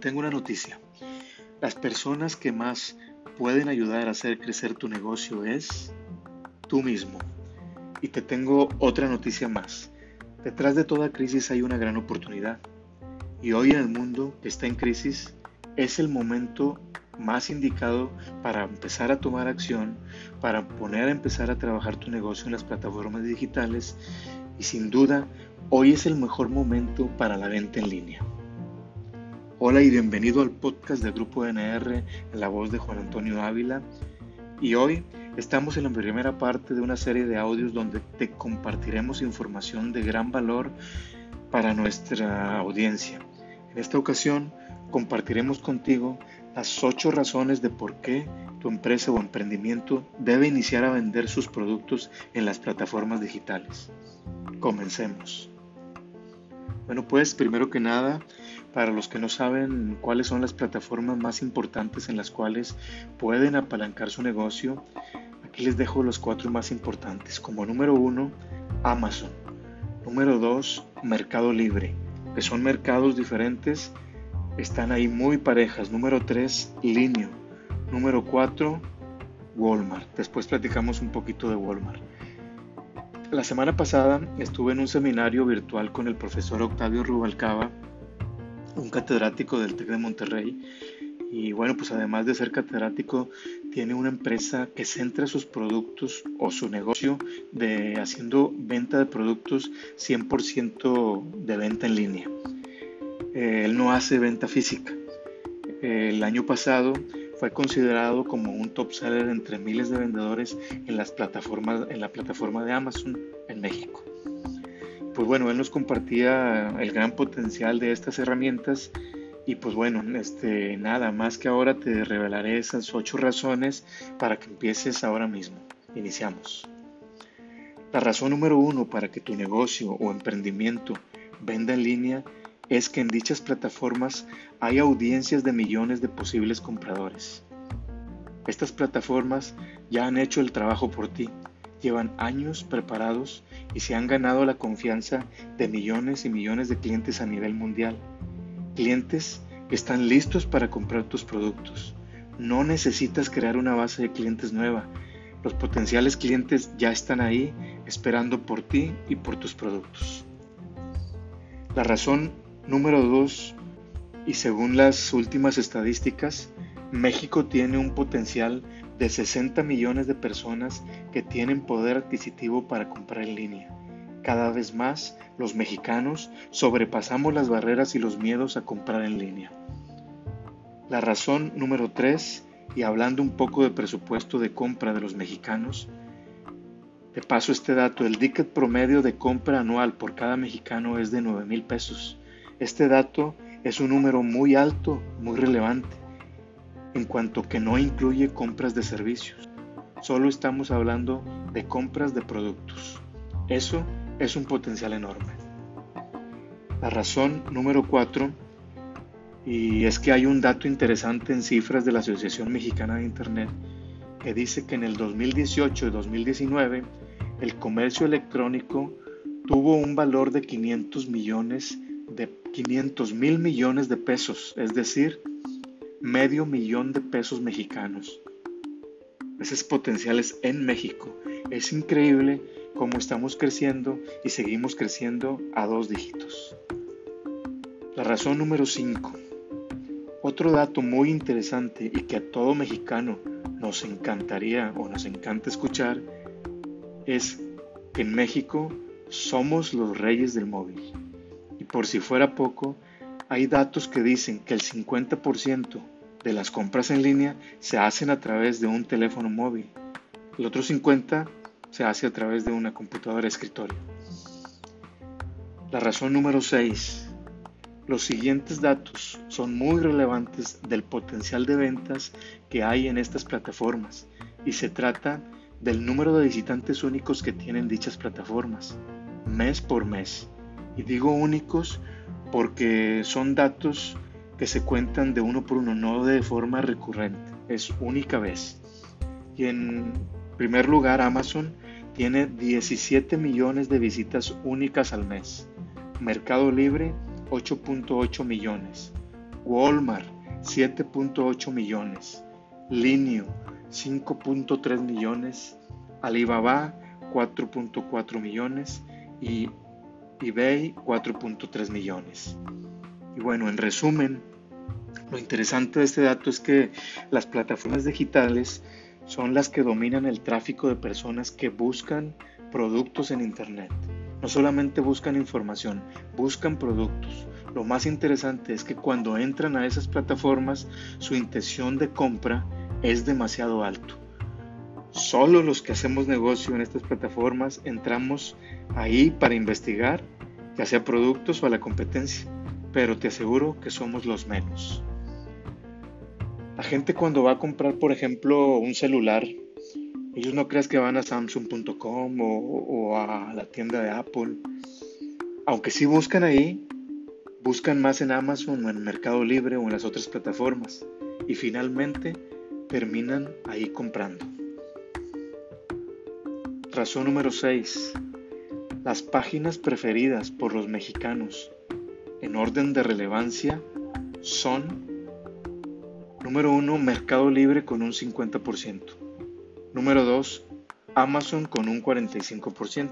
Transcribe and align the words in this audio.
tengo 0.00 0.18
una 0.18 0.30
noticia. 0.30 0.80
Las 1.60 1.74
personas 1.74 2.34
que 2.34 2.52
más 2.52 2.96
pueden 3.38 3.68
ayudar 3.68 4.08
a 4.08 4.12
hacer 4.12 4.38
crecer 4.38 4.74
tu 4.74 4.88
negocio 4.88 5.44
es 5.44 5.92
tú 6.66 6.82
mismo. 6.82 7.18
Y 8.00 8.08
te 8.08 8.22
tengo 8.22 8.68
otra 8.78 9.08
noticia 9.08 9.48
más. 9.48 9.90
Detrás 10.42 10.74
de 10.74 10.84
toda 10.84 11.12
crisis 11.12 11.50
hay 11.50 11.62
una 11.62 11.76
gran 11.76 11.96
oportunidad. 11.96 12.58
Y 13.42 13.52
hoy 13.52 13.70
en 13.70 13.78
el 13.78 13.88
mundo 13.88 14.34
que 14.42 14.48
está 14.48 14.66
en 14.66 14.74
crisis 14.74 15.34
es 15.76 15.98
el 15.98 16.08
momento 16.08 16.80
más 17.18 17.50
indicado 17.50 18.10
para 18.42 18.64
empezar 18.64 19.12
a 19.12 19.20
tomar 19.20 19.46
acción, 19.46 19.98
para 20.40 20.66
poner 20.66 21.08
a 21.08 21.10
empezar 21.10 21.50
a 21.50 21.58
trabajar 21.58 21.96
tu 21.96 22.10
negocio 22.10 22.46
en 22.46 22.52
las 22.52 22.64
plataformas 22.64 23.22
digitales 23.22 23.96
y 24.58 24.62
sin 24.62 24.90
duda 24.90 25.26
hoy 25.68 25.92
es 25.92 26.06
el 26.06 26.16
mejor 26.16 26.48
momento 26.48 27.06
para 27.18 27.36
la 27.36 27.48
venta 27.48 27.80
en 27.80 27.88
línea. 27.90 28.22
Hola 29.62 29.82
y 29.82 29.90
bienvenido 29.90 30.40
al 30.40 30.48
podcast 30.48 31.02
del 31.02 31.12
Grupo 31.12 31.44
NR 31.44 32.02
en 32.32 32.40
la 32.40 32.48
voz 32.48 32.72
de 32.72 32.78
Juan 32.78 32.96
Antonio 32.96 33.42
Ávila 33.42 33.82
y 34.58 34.74
hoy 34.74 35.04
estamos 35.36 35.76
en 35.76 35.84
la 35.84 35.90
primera 35.90 36.38
parte 36.38 36.72
de 36.72 36.80
una 36.80 36.96
serie 36.96 37.26
de 37.26 37.36
audios 37.36 37.74
donde 37.74 38.00
te 38.16 38.30
compartiremos 38.30 39.20
información 39.20 39.92
de 39.92 40.00
gran 40.00 40.32
valor 40.32 40.70
para 41.50 41.74
nuestra 41.74 42.58
audiencia. 42.58 43.18
En 43.72 43.76
esta 43.76 43.98
ocasión 43.98 44.50
compartiremos 44.90 45.58
contigo 45.58 46.18
las 46.56 46.82
ocho 46.82 47.10
razones 47.10 47.60
de 47.60 47.68
por 47.68 47.96
qué 47.96 48.26
tu 48.60 48.68
empresa 48.68 49.12
o 49.12 49.20
emprendimiento 49.20 50.08
debe 50.18 50.48
iniciar 50.48 50.84
a 50.84 50.90
vender 50.90 51.28
sus 51.28 51.48
productos 51.48 52.10
en 52.32 52.46
las 52.46 52.58
plataformas 52.58 53.20
digitales. 53.20 53.90
Comencemos. 54.58 55.50
Bueno, 56.86 57.06
pues 57.06 57.36
primero 57.36 57.70
que 57.70 57.78
nada, 57.78 58.20
para 58.72 58.92
los 58.92 59.08
que 59.08 59.18
no 59.18 59.28
saben 59.28 59.98
cuáles 60.00 60.28
son 60.28 60.40
las 60.40 60.52
plataformas 60.52 61.16
más 61.16 61.42
importantes 61.42 62.08
en 62.08 62.16
las 62.16 62.30
cuales 62.30 62.76
pueden 63.18 63.56
apalancar 63.56 64.10
su 64.10 64.22
negocio, 64.22 64.84
aquí 65.44 65.64
les 65.64 65.76
dejo 65.76 66.02
los 66.02 66.18
cuatro 66.18 66.50
más 66.50 66.70
importantes. 66.70 67.40
Como 67.40 67.66
número 67.66 67.94
uno, 67.94 68.30
Amazon. 68.82 69.30
Número 70.04 70.38
dos, 70.38 70.84
Mercado 71.02 71.52
Libre, 71.52 71.94
que 72.34 72.42
son 72.42 72.62
mercados 72.62 73.16
diferentes 73.16 73.92
están 74.58 74.92
ahí 74.92 75.08
muy 75.08 75.38
parejas. 75.38 75.90
Número 75.90 76.24
3, 76.24 76.74
Linio. 76.82 77.28
Número 77.90 78.24
4, 78.24 78.80
Walmart. 79.56 80.06
Después 80.16 80.46
platicamos 80.46 81.00
un 81.00 81.10
poquito 81.10 81.48
de 81.48 81.56
Walmart. 81.56 82.00
La 83.30 83.44
semana 83.44 83.76
pasada 83.76 84.20
estuve 84.38 84.72
en 84.72 84.80
un 84.80 84.88
seminario 84.88 85.46
virtual 85.46 85.92
con 85.92 86.08
el 86.08 86.16
profesor 86.16 86.62
Octavio 86.62 87.04
Rubalcaba, 87.04 87.70
un 88.76 88.90
catedrático 88.90 89.58
del 89.58 89.74
TEC 89.74 89.88
de 89.88 89.98
Monterrey. 89.98 90.58
Y 91.32 91.52
bueno, 91.52 91.76
pues 91.76 91.92
además 91.92 92.26
de 92.26 92.34
ser 92.34 92.50
catedrático, 92.50 93.30
tiene 93.72 93.94
una 93.94 94.08
empresa 94.08 94.68
que 94.74 94.84
centra 94.84 95.28
sus 95.28 95.46
productos 95.46 96.24
o 96.38 96.50
su 96.50 96.68
negocio 96.68 97.18
de 97.52 97.94
haciendo 98.00 98.52
venta 98.56 98.98
de 98.98 99.06
productos 99.06 99.70
100% 99.96 101.22
de 101.44 101.56
venta 101.56 101.86
en 101.86 101.94
línea. 101.94 102.28
Eh, 103.32 103.62
él 103.66 103.76
no 103.76 103.92
hace 103.92 104.18
venta 104.18 104.48
física. 104.48 104.92
el 105.82 106.22
año 106.24 106.44
pasado 106.44 106.92
fue 107.38 107.52
considerado 107.52 108.24
como 108.24 108.52
un 108.52 108.68
top 108.68 108.92
seller 108.92 109.28
entre 109.28 109.58
miles 109.58 109.88
de 109.88 109.98
vendedores 109.98 110.58
en 110.86 110.96
las 110.96 111.10
plataformas 111.10 111.86
en 111.88 112.00
la 112.00 112.10
plataforma 112.10 112.64
de 112.64 112.72
Amazon 112.72 113.18
en 113.48 113.60
México. 113.60 114.04
Pues 115.14 115.26
bueno, 115.26 115.50
él 115.50 115.56
nos 115.56 115.70
compartía 115.70 116.68
el 116.80 116.92
gran 116.92 117.12
potencial 117.12 117.78
de 117.80 117.92
estas 117.92 118.18
herramientas 118.18 118.92
y 119.46 119.56
pues 119.56 119.74
bueno, 119.74 120.04
este 120.16 120.76
nada 120.76 121.10
más 121.10 121.36
que 121.36 121.48
ahora 121.48 121.74
te 121.74 122.04
revelaré 122.04 122.58
esas 122.58 122.94
ocho 122.94 123.16
razones 123.16 123.84
para 124.18 124.38
que 124.38 124.46
empieces 124.46 125.02
ahora 125.02 125.26
mismo. 125.26 125.56
Iniciamos. 125.94 126.68
La 127.92 127.98
razón 127.98 128.30
número 128.30 128.56
uno 128.56 128.88
para 128.88 129.10
que 129.10 129.20
tu 129.20 129.34
negocio 129.34 129.90
o 129.90 130.12
emprendimiento 130.12 130.94
venda 131.40 131.74
en 131.74 131.82
línea 131.82 132.24
es 132.68 132.88
que 132.88 133.00
en 133.00 133.08
dichas 133.08 133.40
plataformas 133.40 134.28
hay 134.60 134.78
audiencias 134.78 135.42
de 135.42 135.52
millones 135.52 136.00
de 136.00 136.08
posibles 136.08 136.60
compradores. 136.60 137.42
Estas 138.46 138.70
plataformas 138.70 139.56
ya 139.90 140.06
han 140.06 140.18
hecho 140.18 140.40
el 140.40 140.52
trabajo 140.52 140.88
por 140.88 141.08
ti, 141.08 141.28
llevan 141.80 142.12
años 142.18 142.64
preparados 142.64 143.42
y 143.74 143.80
se 143.80 143.94
han 143.94 144.06
ganado 144.06 144.44
la 144.44 144.54
confianza 144.54 145.24
de 145.58 145.68
millones 145.68 146.24
y 146.24 146.30
millones 146.30 146.68
de 146.68 146.78
clientes 146.78 147.20
a 147.20 147.26
nivel 147.26 147.54
mundial. 147.54 147.96
Clientes 148.76 149.42
que 149.68 149.74
están 149.74 150.08
listos 150.08 150.46
para 150.46 150.70
comprar 150.70 151.04
tus 151.04 151.24
productos. 151.24 151.94
No 152.38 152.64
necesitas 152.64 153.30
crear 153.30 153.56
una 153.56 153.74
base 153.74 154.02
de 154.02 154.12
clientes 154.12 154.52
nueva. 154.52 154.86
Los 155.42 155.54
potenciales 155.54 156.16
clientes 156.16 156.72
ya 156.76 156.90
están 156.90 157.20
ahí 157.20 157.52
esperando 157.86 158.42
por 158.42 158.62
ti 158.62 158.92
y 159.08 159.16
por 159.16 159.36
tus 159.36 159.54
productos. 159.54 160.24
La 161.74 161.82
razón 161.82 162.32
Número 162.70 163.02
2. 163.02 163.56
Y 164.26 164.34
según 164.34 164.76
las 164.76 165.12
últimas 165.12 165.58
estadísticas, 165.58 166.50
México 166.92 167.46
tiene 167.46 167.78
un 167.78 167.96
potencial 167.96 168.62
de 169.00 169.08
60 169.08 169.62
millones 169.62 170.06
de 170.06 170.14
personas 170.14 170.84
que 171.10 171.22
tienen 171.22 171.62
poder 171.62 171.96
adquisitivo 171.96 172.68
para 172.68 172.90
comprar 172.90 173.24
en 173.24 173.34
línea. 173.34 173.70
Cada 174.22 174.50
vez 174.50 174.74
más 174.74 175.16
los 175.38 175.54
mexicanos 175.54 176.30
sobrepasamos 176.50 177.32
las 177.32 177.48
barreras 177.48 177.94
y 177.94 177.98
los 177.98 178.18
miedos 178.18 178.58
a 178.58 178.60
comprar 178.60 179.02
en 179.02 179.16
línea. 179.16 179.52
La 180.90 181.00
razón 181.00 181.50
número 181.56 181.90
3, 181.90 182.44
y 182.76 182.82
hablando 182.82 183.22
un 183.22 183.30
poco 183.30 183.62
de 183.62 183.70
presupuesto 183.70 184.38
de 184.38 184.52
compra 184.52 184.92
de 184.92 185.00
los 185.00 185.14
mexicanos, 185.16 185.88
de 187.14 187.22
paso 187.22 187.52
este 187.52 187.74
dato, 187.74 188.04
el 188.04 188.18
ticket 188.18 188.52
promedio 188.52 189.00
de 189.00 189.16
compra 189.16 189.60
anual 189.60 189.94
por 189.94 190.14
cada 190.14 190.36
mexicano 190.36 190.98
es 190.98 191.10
de 191.10 191.22
9 191.22 191.46
mil 191.46 191.62
pesos. 191.62 192.18
Este 192.58 192.86
dato 192.86 193.34
es 193.64 193.80
un 193.80 193.88
número 193.88 194.22
muy 194.22 194.56
alto, 194.56 195.02
muy 195.20 195.38
relevante, 195.38 195.99
en 196.94 197.04
cuanto 197.04 197.42
que 197.42 197.60
no 197.60 197.78
incluye 197.78 198.32
compras 198.32 198.74
de 198.74 198.82
servicios. 198.82 199.48
Solo 200.02 200.28
estamos 200.28 200.70
hablando 200.70 201.22
de 201.52 201.64
compras 201.66 202.14
de 202.14 202.22
productos. 202.22 203.00
Eso 203.48 203.84
es 204.18 204.36
un 204.36 204.44
potencial 204.44 204.92
enorme. 204.92 205.32
La 206.80 206.90
razón 206.90 207.42
número 207.50 207.86
cuatro, 207.86 208.30
y 209.44 209.84
es 209.84 209.98
que 209.98 210.12
hay 210.12 210.26
un 210.26 210.40
dato 210.40 210.66
interesante 210.68 211.32
en 211.32 211.42
cifras 211.42 211.84
de 211.84 211.92
la 211.92 211.98
Asociación 211.98 212.52
Mexicana 212.52 212.96
de 212.96 213.04
Internet, 213.04 213.50
que 214.18 214.34
dice 214.34 214.66
que 214.66 214.74
en 214.74 214.84
el 214.84 214.96
2018 214.96 215.86
y 215.86 215.90
2019 215.90 216.82
el 217.40 217.54
comercio 217.56 218.06
electrónico 218.06 218.92
tuvo 219.46 219.76
un 219.76 219.94
valor 219.94 220.30
de 220.30 220.42
500 220.42 221.08
millones 221.08 221.78
de 222.10 222.28
500 222.52 223.14
mil 223.14 223.38
millones 223.38 223.88
de 223.88 223.96
pesos, 223.96 224.54
es 224.56 224.74
decir, 224.74 225.20
medio 226.00 226.46
millón 226.46 226.92
de 226.92 227.00
pesos 227.00 227.40
mexicanos. 227.40 228.20
Esos 229.38 229.64
potenciales 229.64 230.38
en 230.42 230.64
México. 230.64 231.14
Es 231.50 231.72
increíble 231.72 232.42
cómo 232.74 232.98
estamos 232.98 233.36
creciendo 233.36 233.98
y 234.24 234.30
seguimos 234.30 234.76
creciendo 234.76 235.40
a 235.54 235.66
dos 235.66 235.88
dígitos. 235.88 236.56
La 237.96 238.04
razón 238.04 238.38
número 238.38 238.66
5. 238.66 239.12
Otro 240.22 240.52
dato 240.52 240.82
muy 240.82 241.10
interesante 241.10 241.90
y 241.92 242.02
que 242.02 242.16
a 242.16 242.30
todo 242.30 242.54
mexicano 242.54 243.18
nos 243.58 243.84
encantaría 243.84 244.72
o 244.76 244.88
nos 244.88 245.04
encanta 245.04 245.48
escuchar 245.48 246.00
es 247.06 247.40
que 247.92 248.02
en 248.02 248.14
México 248.14 248.72
somos 249.08 249.74
los 249.74 249.96
reyes 249.98 250.34
del 250.34 250.46
móvil 250.46 250.92
por 251.70 251.86
si 251.86 252.00
fuera 252.00 252.34
poco, 252.34 252.76
hay 253.28 253.46
datos 253.46 253.88
que 253.88 254.02
dicen 254.02 254.40
que 254.40 254.54
el 254.54 254.60
50% 254.60 255.80
de 256.24 256.32
las 256.32 256.50
compras 256.50 256.90
en 256.90 257.02
línea 257.02 257.36
se 257.60 257.78
hacen 257.78 258.10
a 258.10 258.20
través 258.20 258.60
de 258.60 258.66
un 258.66 258.84
teléfono 258.84 259.30
móvil. 259.30 259.70
El 260.38 260.46
otro 260.46 260.62
50% 260.62 261.28
se 261.70 261.84
hace 261.84 262.06
a 262.06 262.12
través 262.12 262.44
de 262.44 262.52
una 262.52 262.74
computadora 262.74 263.28
escritorio. 263.28 263.78
La 265.70 265.78
razón 265.78 266.12
número 266.12 266.40
6. 266.40 267.06
Los 267.86 268.02
siguientes 268.02 268.60
datos 268.60 269.20
son 269.28 269.56
muy 269.56 269.80
relevantes 269.80 270.60
del 270.68 270.82
potencial 270.82 271.46
de 271.46 271.56
ventas 271.56 272.12
que 272.48 272.62
hay 272.62 272.88
en 272.88 272.98
estas 272.98 273.24
plataformas 273.24 274.08
y 274.44 274.52
se 274.52 274.68
trata 274.68 275.22
del 275.60 275.84
número 275.84 276.16
de 276.16 276.24
visitantes 276.24 276.82
únicos 276.82 277.22
que 277.22 277.32
tienen 277.32 277.68
dichas 277.68 277.96
plataformas, 277.96 278.76
mes 279.26 279.60
por 279.60 279.84
mes. 279.84 280.28
Y 280.76 280.82
digo 280.82 281.12
únicos 281.12 281.80
porque 282.32 283.02
son 283.04 283.34
datos 283.34 283.96
que 284.40 284.46
se 284.46 284.62
cuentan 284.62 285.12
de 285.12 285.20
uno 285.20 285.44
por 285.44 285.58
uno, 285.58 285.74
no 285.74 286.02
de 286.02 286.22
forma 286.22 286.62
recurrente, 286.62 287.30
es 287.48 287.70
única 287.78 288.18
vez. 288.18 288.58
Y 289.36 289.44
en 289.44 289.92
primer 290.38 290.66
lugar, 290.66 291.02
Amazon 291.02 291.52
tiene 291.92 292.24
17 292.24 293.18
millones 293.18 293.68
de 293.68 293.78
visitas 293.78 294.34
únicas 294.42 294.94
al 294.94 295.06
mes. 295.06 295.46
Mercado 296.00 296.50
Libre, 296.50 296.94
8.8 297.28 298.24
millones. 298.24 298.94
Walmart 299.44 300.06
7.8 300.42 301.52
millones, 301.52 302.24
Linio 302.70 303.26
5.3 303.70 304.80
millones, 304.80 305.58
Alibaba 306.00 306.74
4.4 307.12 308.18
millones 308.18 308.82
y 309.20 309.50
eBay 310.22 310.72
4.3 310.76 311.70
millones. 311.70 312.38
Y 313.18 313.20
bueno, 313.20 313.50
en 313.50 313.58
resumen, 313.58 314.29
lo 315.10 315.18
interesante 315.18 315.80
de 315.80 315.84
este 315.84 316.02
dato 316.02 316.30
es 316.30 316.40
que 316.40 316.70
las 317.10 317.26
plataformas 317.26 317.84
digitales 317.84 318.62
son 319.06 319.34
las 319.34 319.48
que 319.48 319.62
dominan 319.62 320.06
el 320.06 320.20
tráfico 320.20 320.68
de 320.68 320.76
personas 320.76 321.30
que 321.30 321.48
buscan 321.48 322.14
productos 322.52 323.10
en 323.10 323.20
Internet. 323.20 323.72
No 324.22 324.28
solamente 324.28 324.80
buscan 324.80 325.16
información, 325.16 325.82
buscan 326.16 326.58
productos. 326.58 327.26
Lo 327.54 327.64
más 327.64 327.86
interesante 327.86 328.52
es 328.52 328.62
que 328.62 328.76
cuando 328.76 329.16
entran 329.18 329.56
a 329.56 329.66
esas 329.66 329.88
plataformas, 329.88 330.68
su 330.98 331.14
intención 331.14 331.78
de 331.78 331.88
compra 331.88 332.44
es 332.82 333.04
demasiado 333.04 333.64
alto. 333.64 333.98
Solo 334.90 335.42
los 335.42 335.62
que 335.62 335.72
hacemos 335.72 336.06
negocio 336.06 336.54
en 336.54 336.60
estas 336.60 336.82
plataformas 336.82 337.60
entramos 337.64 338.36
ahí 338.74 339.10
para 339.10 339.34
investigar, 339.34 340.02
ya 340.56 340.66
sea 340.66 340.84
productos 340.84 341.42
o 341.42 341.46
a 341.46 341.50
la 341.50 341.60
competencia, 341.60 342.30
pero 342.72 342.98
te 342.98 343.08
aseguro 343.08 343.58
que 343.60 343.70
somos 343.70 344.04
los 344.04 344.26
menos. 344.26 344.84
La 346.60 346.64
gente 346.64 346.92
cuando 346.92 347.22
va 347.22 347.32
a 347.32 347.38
comprar, 347.38 347.76
por 347.76 347.90
ejemplo, 347.90 348.58
un 348.58 348.74
celular, 348.74 349.26
ellos 350.14 350.34
no 350.34 350.46
crees 350.46 350.68
que 350.68 350.76
van 350.76 350.98
a 350.98 351.02
samsung.com 351.02 352.20
o, 352.20 352.26
o, 352.26 352.98
a 352.98 353.32
la 353.32 353.46
tienda 353.46 353.80
de 353.80 353.88
Apple. 353.88 354.36
Aunque 355.46 355.70
sí 355.70 355.86
buscan 355.86 356.22
ahí, 356.22 356.62
buscan 357.42 357.80
más 357.80 358.02
en 358.02 358.12
Amazon 358.12 358.62
o 358.62 358.68
en 358.68 358.84
Mercado 358.84 359.24
Libre 359.24 359.56
o 359.56 359.62
en 359.62 359.72
las 359.72 359.86
otras 359.86 360.06
plataformas. 360.06 360.84
Y 361.26 361.34
finalmente 361.34 362.12
terminan 362.68 363.30
ahí 363.46 363.70
comprando. 363.70 364.26
Razón 366.72 367.06
número 367.06 367.30
6. 367.30 367.94
Las 368.84 369.00
páginas 369.00 369.56
preferidas 369.56 370.30
por 370.30 370.52
los 370.52 370.68
mexicanos 370.68 371.50
en 372.20 372.36
orden 372.36 372.74
de 372.74 372.82
relevancia 372.82 373.62
son 374.20 374.99
Número 376.22 376.52
1, 376.52 376.76
Mercado 376.78 377.30
Libre 377.30 377.64
con 377.64 377.80
un 377.80 377.92
50%. 377.92 378.82
Número 379.72 380.04
2, 380.04 380.46
Amazon 380.94 381.46
con 381.46 381.66
un 381.66 381.82
45%. 381.82 382.90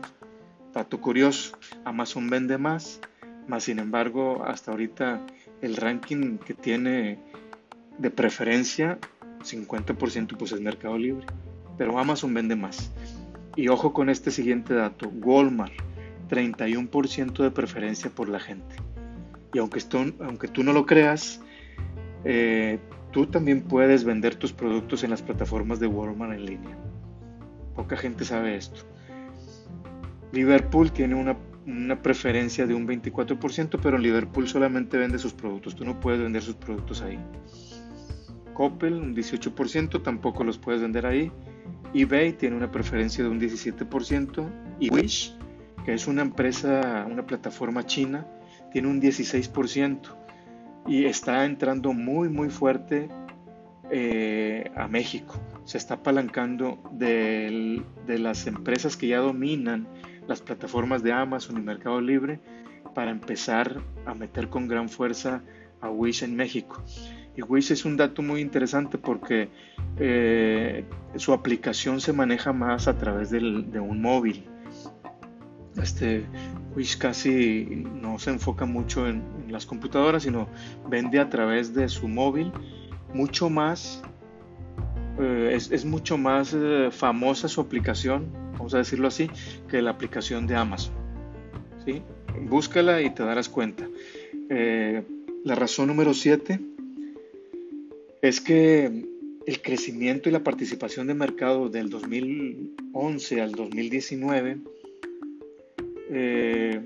Dato 0.72 1.00
curioso, 1.00 1.58
Amazon 1.84 2.30
vende 2.30 2.56
más, 2.56 3.00
más 3.46 3.64
sin 3.64 3.80
embargo 3.80 4.44
hasta 4.44 4.70
ahorita 4.70 5.26
el 5.60 5.76
ranking 5.76 6.38
que 6.38 6.54
tiene 6.54 7.18
de 7.98 8.10
preferencia 8.10 8.98
50% 9.40 10.36
pues 10.38 10.52
es 10.52 10.60
Mercado 10.60 10.96
Libre, 10.96 11.26
pero 11.76 11.98
Amazon 11.98 12.32
vende 12.32 12.56
más. 12.56 12.90
Y 13.56 13.68
ojo 13.68 13.92
con 13.92 14.08
este 14.08 14.30
siguiente 14.30 14.72
dato, 14.72 15.08
Walmart, 15.08 15.72
31% 16.30 17.42
de 17.42 17.50
preferencia 17.50 18.10
por 18.10 18.28
la 18.30 18.40
gente. 18.40 18.76
Y 19.52 19.58
aunque, 19.58 19.78
esto, 19.78 20.04
aunque 20.20 20.48
tú 20.48 20.62
no 20.62 20.72
lo 20.72 20.86
creas, 20.86 21.40
eh, 22.24 22.78
tú 23.18 23.26
también 23.26 23.62
puedes 23.62 24.04
vender 24.04 24.36
tus 24.36 24.52
productos 24.52 25.02
en 25.02 25.10
las 25.10 25.22
plataformas 25.22 25.80
de 25.80 25.88
Walmart 25.88 26.34
en 26.34 26.46
línea. 26.46 26.78
Poca 27.74 27.96
gente 27.96 28.24
sabe 28.24 28.54
esto. 28.54 28.82
Liverpool 30.30 30.92
tiene 30.92 31.16
una, 31.16 31.36
una 31.66 32.00
preferencia 32.00 32.64
de 32.64 32.74
un 32.74 32.86
24%, 32.86 33.80
pero 33.82 33.98
Liverpool 33.98 34.46
solamente 34.46 34.98
vende 34.98 35.18
sus 35.18 35.32
productos. 35.32 35.74
Tú 35.74 35.84
no 35.84 35.98
puedes 35.98 36.20
vender 36.20 36.42
sus 36.42 36.54
productos 36.54 37.02
ahí. 37.02 37.18
Coppel, 38.54 38.94
un 38.94 39.16
18%, 39.16 40.00
tampoco 40.00 40.44
los 40.44 40.56
puedes 40.56 40.80
vender 40.80 41.04
ahí 41.04 41.32
eBay 41.92 42.34
tiene 42.34 42.54
una 42.54 42.70
preferencia 42.70 43.24
de 43.24 43.30
un 43.30 43.40
17% 43.40 44.48
y 44.78 44.90
Wish, 44.90 45.34
que 45.84 45.94
es 45.94 46.06
una 46.06 46.22
empresa, 46.22 47.04
una 47.10 47.26
plataforma 47.26 47.84
china, 47.84 48.28
tiene 48.70 48.86
un 48.86 49.02
16% 49.02 50.27
y 50.88 51.04
está 51.04 51.44
entrando 51.44 51.92
muy 51.92 52.28
muy 52.28 52.48
fuerte 52.48 53.08
eh, 53.90 54.70
a 54.74 54.88
México. 54.88 55.40
Se 55.64 55.78
está 55.78 55.94
apalancando 55.94 56.78
de, 56.92 57.82
las 58.06 58.46
empresas 58.46 58.96
que 58.96 59.08
ya 59.08 59.18
dominan 59.18 59.86
las 60.26 60.40
plataformas 60.40 61.02
de 61.02 61.12
Amazon 61.12 61.58
y 61.58 61.60
Mercado 61.60 62.00
Libre 62.00 62.40
para 62.94 63.10
empezar 63.10 63.80
a 64.04 64.14
meter 64.14 64.48
con 64.48 64.66
gran 64.66 64.88
fuerza 64.88 65.42
a 65.80 65.90
Wish 65.90 66.22
en 66.22 66.36
México. 66.36 66.82
Y 67.36 67.42
Wish 67.42 67.70
es 67.70 67.84
un 67.84 67.96
dato 67.96 68.20
muy 68.20 68.40
interesante 68.40 68.98
porque 68.98 69.48
eh, 69.98 70.84
su 71.16 71.32
aplicación 71.32 72.00
se 72.00 72.12
maneja 72.12 72.52
más 72.52 72.88
a 72.88 72.98
través 72.98 73.30
de 73.30 73.38
un 73.80 74.02
móvil. 74.02 74.44
Este 75.80 76.26
Wish 76.78 76.96
casi 76.96 77.66
no 78.00 78.20
se 78.20 78.30
enfoca 78.30 78.64
mucho 78.64 79.08
en, 79.08 79.24
las 79.50 79.66
computadoras, 79.66 80.22
sino 80.22 80.48
vende 80.88 81.18
a 81.18 81.28
través 81.28 81.74
de 81.74 81.88
su 81.88 82.06
móvil 82.06 82.52
mucho 83.12 83.50
más. 83.50 84.00
Eh, 85.18 85.50
es, 85.56 85.84
mucho 85.84 86.16
más 86.16 86.54
eh, 86.54 86.90
famosa 86.92 87.48
su 87.48 87.60
aplicación, 87.60 88.28
vamos 88.52 88.74
a 88.74 88.78
decirlo 88.78 89.08
así, 89.08 89.28
que 89.68 89.82
la 89.82 89.90
aplicación 89.90 90.46
de 90.46 90.54
Amazon. 90.54 90.94
¿sí? 91.84 92.00
Búscala 92.42 93.02
y 93.02 93.10
te 93.10 93.24
darás 93.24 93.48
cuenta. 93.48 93.88
la 94.48 95.54
razón 95.56 95.88
número 95.88 96.14
7 96.14 96.60
es 98.22 98.40
que 98.40 99.04
el 99.46 99.62
crecimiento 99.62 100.28
y 100.28 100.32
la 100.32 100.44
participación 100.44 101.08
de 101.08 101.14
mercado 101.14 101.70
del 101.70 101.90
2011 101.90 103.40
al 103.40 103.50
2019 103.50 104.58
eh, 106.10 106.80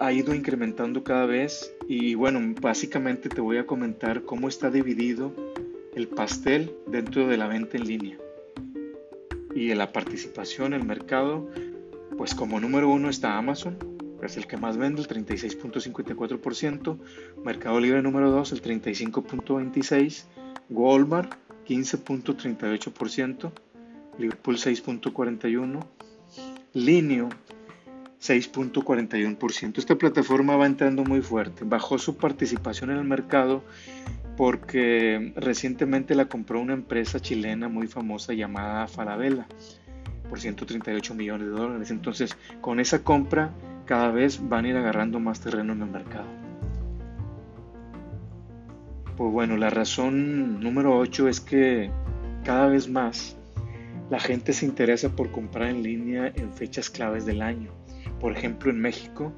ha 0.00 0.12
ido 0.12 0.34
incrementando 0.34 1.02
cada 1.02 1.26
vez 1.26 1.74
y 1.88 2.14
bueno, 2.14 2.54
básicamente 2.60 3.28
te 3.28 3.40
voy 3.40 3.58
a 3.58 3.66
comentar 3.66 4.22
cómo 4.22 4.48
está 4.48 4.70
dividido 4.70 5.32
el 5.94 6.08
pastel 6.08 6.74
dentro 6.86 7.26
de 7.26 7.36
la 7.36 7.48
venta 7.48 7.76
en 7.76 7.86
línea. 7.86 8.18
Y 9.54 9.70
en 9.70 9.78
la 9.78 9.92
participación 9.92 10.74
en 10.74 10.82
el 10.82 10.86
mercado, 10.86 11.48
pues 12.18 12.34
como 12.34 12.60
número 12.60 12.90
uno 12.90 13.08
está 13.08 13.38
Amazon, 13.38 13.78
es 14.22 14.36
el 14.36 14.46
que 14.46 14.56
más 14.56 14.76
vende, 14.76 15.02
el 15.02 15.08
36.54%, 15.08 16.98
Mercado 17.42 17.80
Libre 17.80 18.02
número 18.02 18.30
2, 18.30 18.52
el 18.52 18.62
35.26%, 18.62 20.24
Walmart 20.68 21.32
15.38%, 21.66 23.52
Liverpool 24.18 24.56
6.41%, 24.56 25.86
Linio 26.74 27.28
6.41%. 28.20 29.78
Esta 29.78 29.96
plataforma 29.96 30.56
va 30.56 30.66
entrando 30.66 31.04
muy 31.04 31.20
fuerte. 31.22 31.64
Bajó 31.64 31.98
su 31.98 32.16
participación 32.16 32.90
en 32.90 32.98
el 32.98 33.04
mercado 33.04 33.62
porque 34.36 35.32
recientemente 35.36 36.14
la 36.14 36.26
compró 36.26 36.60
una 36.60 36.74
empresa 36.74 37.20
chilena 37.20 37.68
muy 37.68 37.86
famosa 37.86 38.34
llamada 38.34 38.86
Falabella 38.86 39.46
por 40.28 40.40
138 40.40 41.14
millones 41.14 41.48
de 41.48 41.52
dólares. 41.52 41.90
Entonces, 41.90 42.36
con 42.60 42.80
esa 42.80 43.02
compra 43.02 43.52
cada 43.86 44.10
vez 44.10 44.40
van 44.48 44.64
a 44.64 44.68
ir 44.68 44.76
agarrando 44.76 45.20
más 45.20 45.40
terreno 45.40 45.72
en 45.72 45.82
el 45.82 45.90
mercado. 45.90 46.26
Pues 49.16 49.32
bueno, 49.32 49.56
la 49.56 49.70
razón 49.70 50.60
número 50.60 50.98
8 50.98 51.28
es 51.28 51.40
que 51.40 51.90
cada 52.44 52.66
vez 52.66 52.88
más 52.88 53.36
la 54.10 54.20
gente 54.20 54.52
se 54.52 54.66
interesa 54.66 55.16
por 55.16 55.30
comprar 55.30 55.70
en 55.70 55.82
línea 55.82 56.30
en 56.34 56.52
fechas 56.52 56.90
claves 56.90 57.24
del 57.24 57.40
año. 57.40 57.70
Por 58.20 58.32
ejemplo, 58.32 58.70
en 58.70 58.80
México, 58.80 59.32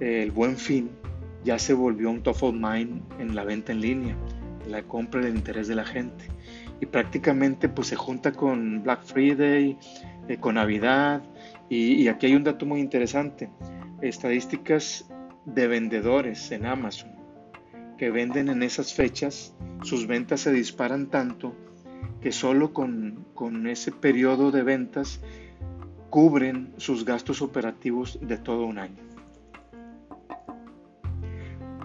el 0.00 0.30
buen 0.30 0.56
fin 0.56 0.90
ya 1.44 1.58
se 1.58 1.74
volvió 1.74 2.10
un 2.10 2.22
top 2.22 2.42
of 2.42 2.54
mind 2.54 3.02
en 3.18 3.34
la 3.34 3.44
venta 3.44 3.72
en 3.72 3.80
línea, 3.80 4.16
la 4.68 4.82
compra 4.82 5.22
y 5.22 5.26
el 5.26 5.36
interés 5.36 5.68
de 5.68 5.74
la 5.74 5.84
gente. 5.84 6.24
Y 6.80 6.86
prácticamente 6.86 7.68
pues 7.68 7.88
se 7.88 7.96
junta 7.96 8.32
con 8.32 8.82
Black 8.82 9.02
Friday, 9.04 9.78
eh, 10.28 10.36
con 10.38 10.56
Navidad. 10.56 11.22
y 11.68 12.06
aquí 12.08 12.26
hay 12.26 12.34
un 12.34 12.44
dato 12.44 12.66
muy 12.66 12.80
interesante 12.80 13.50
estadísticas 14.00 15.08
de 15.44 15.66
vendedores 15.66 16.52
en 16.52 16.66
Amazon 16.66 17.14
que 17.96 18.10
venden 18.10 18.48
en 18.48 18.62
esas 18.62 18.92
fechas, 18.94 19.54
sus 19.82 20.06
ventas 20.06 20.40
se 20.40 20.52
disparan 20.52 21.08
tanto 21.08 21.54
que 22.20 22.32
solo 22.32 22.72
con, 22.72 23.24
ese 23.66 23.92
periodo 23.92 24.50
de 24.50 24.62
ventas 24.62 25.20
cubren 26.14 26.72
sus 26.76 27.04
gastos 27.04 27.42
operativos 27.42 28.20
de 28.22 28.38
todo 28.38 28.66
un 28.66 28.78
año. 28.78 29.02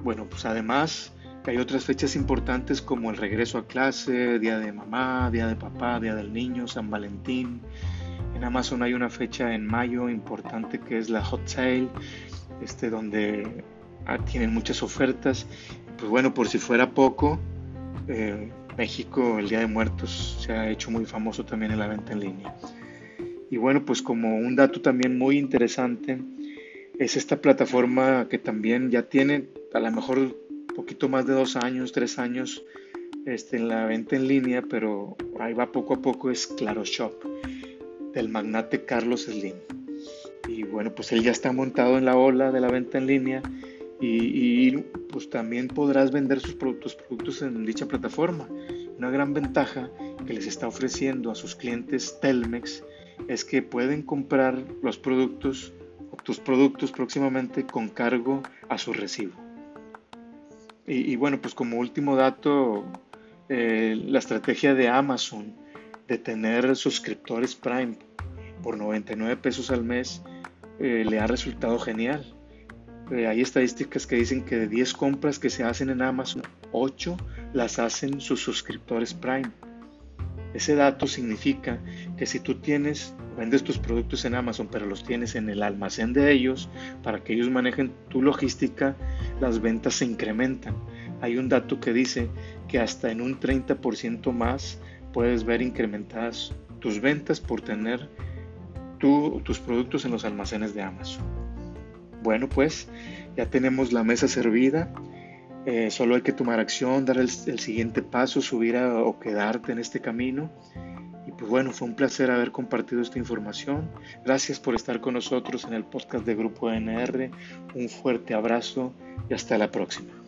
Bueno, 0.04 0.28
pues 0.30 0.46
además 0.46 1.12
hay 1.48 1.58
otras 1.58 1.86
fechas 1.86 2.16
importantes 2.16 2.80
como 2.80 3.10
el 3.10 3.18
regreso 3.18 3.58
a 3.58 3.66
clase, 3.66 4.38
día 4.38 4.60
de 4.60 4.72
mamá, 4.72 5.32
día 5.32 5.48
de 5.48 5.56
papá, 5.56 6.00
día 6.00 6.14
del 6.14 6.32
niño, 6.32 6.68
San 6.68 6.92
Valentín, 6.92 7.62
en 8.36 8.44
Amazon 8.44 8.84
hay 8.84 8.94
una 8.94 9.10
fecha 9.10 9.56
en 9.56 9.66
mayo 9.66 10.10
importante 10.10 10.80
que 10.80 11.00
es 11.00 11.10
la 11.10 11.26
Hot 11.26 11.48
Sale, 11.48 11.88
este, 12.62 12.92
donde 12.92 13.64
ah, 14.06 14.20
tienen 14.20 14.54
muchas 14.54 14.84
ofertas. 14.84 15.48
pues 15.98 16.08
bueno, 16.08 16.36
por 16.36 16.48
si 16.48 16.60
fuera 16.60 16.92
poco, 16.92 17.40
eh, 18.08 18.52
México, 18.78 19.40
el 19.40 19.50
Día 19.50 19.62
de 19.62 19.68
Muertos, 19.68 20.38
se 20.40 20.54
ha 20.54 20.70
hecho 20.70 20.92
muy 20.92 21.08
famoso 21.08 21.44
también 21.44 21.72
en 21.72 21.80
la 21.80 21.88
venta 21.88 22.14
en 22.14 22.20
línea. 22.20 22.56
Y 23.51 23.58
bueno, 23.58 23.86
pues 23.86 24.01
como 24.01 24.38
un 24.38 24.56
dato 24.56 24.82
también 24.82 25.18
muy 25.18 25.38
interesante, 25.38 26.20
es 27.00 27.18
esta 27.18 27.41
plataforma 27.41 28.27
que 28.29 28.38
también 28.38 28.91
ya 28.91 29.03
tiene 29.03 29.48
a 29.74 29.79
lo 29.79 29.91
mejor 29.91 30.18
un 30.18 30.36
poquito 30.75 31.10
más 31.10 31.25
de 31.25 31.34
dos 31.34 31.56
años, 31.56 31.91
tres 31.91 32.20
años 32.20 32.63
este, 33.25 33.58
en 33.58 33.68
la 33.68 33.86
venta 33.86 34.15
en 34.15 34.27
línea, 34.27 34.62
pero 34.62 35.18
ahí 35.39 35.53
va 35.53 35.72
poco 35.72 35.94
a 35.94 36.01
poco, 36.01 36.29
es 36.29 36.48
Claro 36.48 36.84
Shop, 36.84 37.13
del 38.13 38.29
magnate 38.29 38.86
Carlos 38.86 39.24
Slim. 39.24 39.56
Y 40.48 40.63
bueno, 40.63 40.94
pues 40.94 41.12
él 41.12 41.24
ya 41.24 41.32
está 41.32 41.51
montado 41.51 41.98
en 41.98 42.06
la 42.06 42.18
ola 42.18 42.51
de 42.51 42.60
la 42.60 42.70
venta 42.70 42.98
en 42.98 43.08
línea 43.08 43.41
y, 44.01 44.72
pues 45.12 45.29
también 45.29 45.68
podrás 45.68 46.12
vender 46.12 46.39
sus 46.39 46.56
productos, 46.56 46.96
productos 46.96 47.41
en 47.41 47.65
dicha 47.65 47.88
plataforma. 47.88 48.48
Una 48.98 49.10
gran 49.10 49.34
ventaja 49.34 49.89
que 50.25 50.34
les 50.34 50.48
está 50.48 50.68
ofreciendo 50.68 51.32
a 51.32 51.36
sus 51.36 51.56
clientes 51.56 52.20
Telmex 52.20 52.84
es 53.28 53.46
que 53.46 53.62
pueden 53.62 54.02
comprar 54.02 54.64
los 54.82 54.98
productos 54.98 55.74
o 56.12 56.16
tus 56.18 56.40
productos 56.40 56.92
próximamente 56.92 57.66
con 57.66 57.90
cargo 57.90 58.44
a 58.70 58.78
su 58.78 58.94
recibo. 58.94 59.34
Y, 60.92 61.16
bueno, 61.18 61.40
pues 61.40 61.54
como 61.54 61.78
último 61.78 62.16
dato, 62.16 62.84
eh, 63.48 63.96
la 64.08 64.18
estrategia 64.18 64.74
de 64.74 64.88
Amazon 64.88 65.54
de 66.08 66.18
tener 66.18 66.76
suscriptores 66.76 67.56
Prime 67.56 67.96
por 68.64 68.76
99 68.76 69.38
pesos 69.38 69.70
al 69.70 69.84
mes 69.84 70.24
eh, 70.80 71.06
le 71.08 71.20
ha 71.20 71.28
resultado 71.28 71.78
genial. 71.78 72.26
Eh, 73.12 73.28
hay 73.28 73.42
estadísticas 73.42 74.08
que 74.08 74.16
dicen 74.16 74.44
que 74.44 74.58
de 74.58 74.68
10 74.68 74.94
compras 74.94 75.38
que 75.38 75.52
se 75.52 75.64
hacen 75.64 75.92
en 75.92 76.02
Amazon, 76.02 76.42
8 76.72 77.18
las 77.54 77.78
hacen 77.78 78.20
sus 78.20 78.42
suscriptores 78.42 79.14
Prime. 79.14 79.52
Ese 80.53 80.75
dato 80.75 81.06
significa 81.08 81.79
que 82.18 82.25
si 82.25 82.39
tú 82.39 82.56
tienes, 82.56 83.13
vendes 83.38 83.63
tus 83.63 83.77
productos 83.77 84.25
en 84.25 84.36
Amazon, 84.36 84.68
pero 84.72 84.86
los 84.86 85.03
tienes 85.03 85.36
en 85.36 85.50
el 85.50 85.62
almacén 85.62 86.13
de 86.13 86.32
ellos, 86.32 86.70
para 87.03 87.24
que 87.24 87.34
ellos 87.34 87.50
manejen 87.50 87.91
tu 88.10 88.22
logística, 88.22 88.96
las 89.39 89.62
ventas 89.62 89.96
se 89.96 90.06
incrementan. 90.06 90.75
Hay 91.22 91.38
un 91.38 91.50
dato 91.50 91.79
que 91.79 91.94
dice 91.94 92.29
que 92.68 92.79
hasta 92.79 93.12
en 93.12 93.22
un 93.22 93.39
30% 93.39 94.32
más 94.32 94.79
puedes 95.13 95.44
ver 95.44 95.62
incrementadas 95.62 96.53
tus 96.79 97.00
ventas 97.00 97.39
por 97.39 97.62
tener 97.62 98.10
tus 99.00 99.60
productos 99.60 100.06
en 100.06 100.12
los 100.12 100.25
almacenes 100.25 100.74
de 100.74 100.82
Amazon. 100.82 101.24
Bueno, 102.22 102.50
pues 102.50 102.89
ya 103.38 103.46
tenemos 103.46 103.94
la 103.94 104.03
mesa 104.03 104.27
servida. 104.27 104.91
Eh, 105.66 105.92
solo 105.92 106.16
hay 106.16 106.22
que 106.22 106.32
tomar 106.32 106.60
acción, 106.60 107.06
dar 107.06 107.18
el, 107.18 107.30
siguiente 107.30 108.01
paso, 108.01 108.42
subir 108.42 108.78
o 108.78 109.20
quedarte 109.20 109.72
en 109.72 109.80
este 109.80 110.00
camino. 110.00 110.50
Y 111.28 111.32
pues 111.32 111.50
bueno, 111.50 111.72
fue 111.72 111.88
un 111.88 111.96
placer 111.96 112.32
haber 112.32 112.51
compartido 112.51 113.01
esta 113.01 113.20
información. 113.20 113.89
Gracias 114.25 114.60
por 114.60 114.74
estar 114.74 115.00
con 115.00 115.13
nosotros 115.13 115.66
en 115.66 115.74
el 115.74 115.84
podcast 115.84 116.25
de 116.25 116.36
Grupo 116.36 116.72
NR. 116.72 117.32
Un 117.75 117.89
fuerte 117.89 118.34
abrazo 118.34 118.94
y 119.30 119.34
hasta 119.34 119.58
la 119.58 119.70
próxima. 119.70 120.19